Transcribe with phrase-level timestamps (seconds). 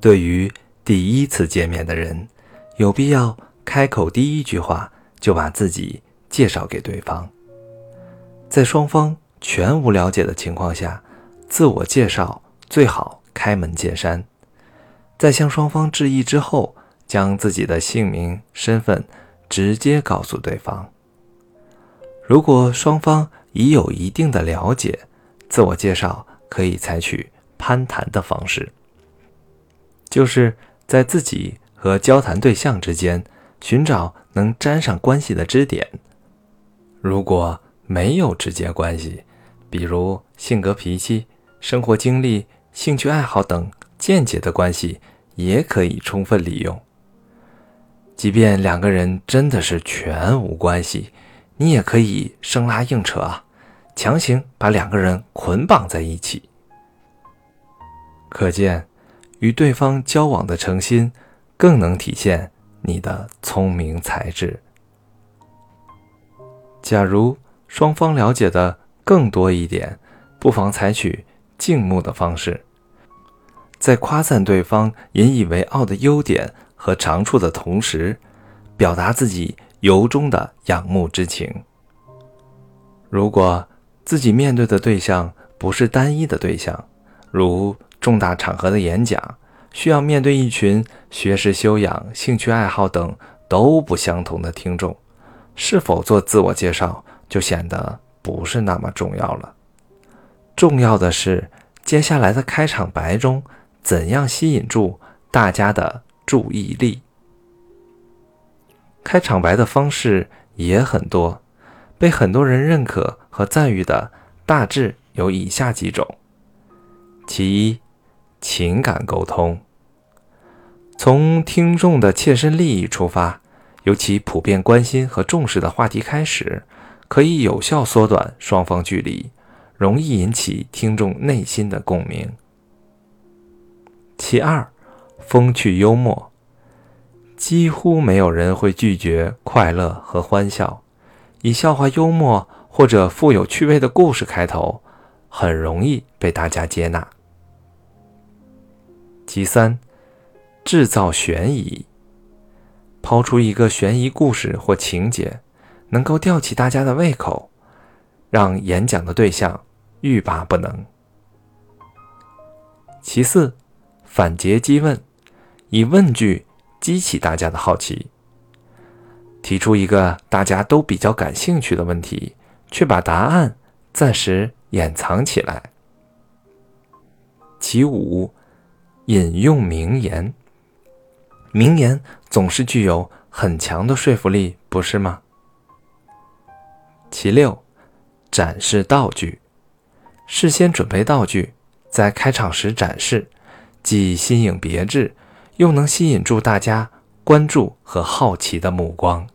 [0.00, 0.50] 对于
[0.84, 2.26] 第一次见面的人，
[2.76, 7.28] 有必要开口第一句话就把自己介绍给对方。
[8.48, 11.02] 在双方全无了解的情况下，
[11.48, 14.24] 自我介绍最好开门见山。
[15.18, 16.74] 在向双方致意之后，
[17.06, 19.04] 将自己的姓名、身份
[19.50, 20.90] 直接告诉对方。
[22.26, 25.00] 如果双方已有一定的了解，
[25.50, 28.72] 自我介绍可以采取攀谈的方式，
[30.10, 30.54] 就是
[30.86, 33.24] 在自己和交谈对象之间
[33.62, 35.88] 寻找能沾上关系的支点。
[37.00, 39.24] 如果没有直接关系，
[39.70, 41.26] 比如性格、脾气、
[41.60, 45.00] 生活经历、兴趣爱好等间接的关系。
[45.36, 46.78] 也可以充分利用。
[48.14, 51.12] 即便两个人真的是全无关系，
[51.56, 53.42] 你也可以生拉硬扯啊，
[53.96, 56.50] 强行把两个人捆绑在一起。
[58.28, 58.86] 可见，
[59.40, 61.12] 与对方交往的诚心，
[61.56, 62.50] 更能体现
[62.82, 64.60] 你的聪明才智。
[66.80, 67.36] 假如
[67.68, 69.98] 双方了解的更多一点，
[70.38, 71.24] 不妨采取
[71.58, 72.64] 静穆的方式。
[73.78, 78.18] 在夸赞对方引以为傲的优点和长处的同时，
[78.76, 81.64] 表达自己由衷的仰慕之情。
[83.08, 83.66] 如果
[84.04, 86.84] 自己面对的对象不是单一的对象，
[87.30, 89.36] 如重大场合的演讲，
[89.72, 93.14] 需要面对一群学识修养、兴趣爱好等
[93.48, 94.96] 都不相同的听众，
[95.54, 99.54] 是否做自我介绍就显得不是那么重要了。
[100.56, 101.50] 重要的是
[101.84, 103.42] 接下来的开场白中。
[103.82, 107.00] 怎样吸引住大家的注意力？
[109.02, 111.40] 开场白的方式也很多，
[111.96, 114.12] 被很多人认可和赞誉的
[114.44, 116.06] 大致有以下几种：
[117.26, 117.80] 其一，
[118.40, 119.60] 情感沟通，
[120.96, 123.40] 从听众的切身利益出发，
[123.84, 126.62] 由其普遍关心和重视的话题开始，
[127.08, 129.30] 可以有效缩短双方距离，
[129.76, 132.30] 容易引起听众内心的共鸣。
[134.16, 134.70] 其二，
[135.18, 136.30] 风趣幽默，
[137.36, 140.82] 几乎没有人会拒绝快乐和欢笑。
[141.42, 144.82] 以笑话、幽默或者富有趣味的故事开头，
[145.28, 147.08] 很容易被大家接纳。
[149.32, 149.78] 其三，
[150.64, 151.86] 制造悬疑，
[153.00, 155.38] 抛出一个悬疑故事或情节，
[155.90, 157.48] 能够吊起大家的胃口，
[158.28, 159.64] 让演讲的对象
[160.00, 160.84] 欲罢不能。
[163.00, 163.54] 其四。
[164.04, 165.00] 反诘激问，
[165.68, 166.44] 以问句
[166.80, 168.08] 激起大家的好奇，
[169.42, 172.34] 提出一个大家都比较感兴趣的问题，
[172.72, 173.56] 却把答案
[173.92, 175.62] 暂时掩藏起来。
[177.60, 178.34] 其五，
[179.10, 180.32] 引用名言，
[181.50, 185.22] 名言总是具有很强的说服力，不是吗？
[187.10, 187.64] 其六，
[188.30, 189.40] 展示道具，
[190.28, 191.54] 事先准备道具，
[191.90, 193.28] 在开场时展示。
[193.82, 195.16] 既新颖别致，
[195.56, 196.88] 又能吸引住大家
[197.24, 199.26] 关注和好奇的目光。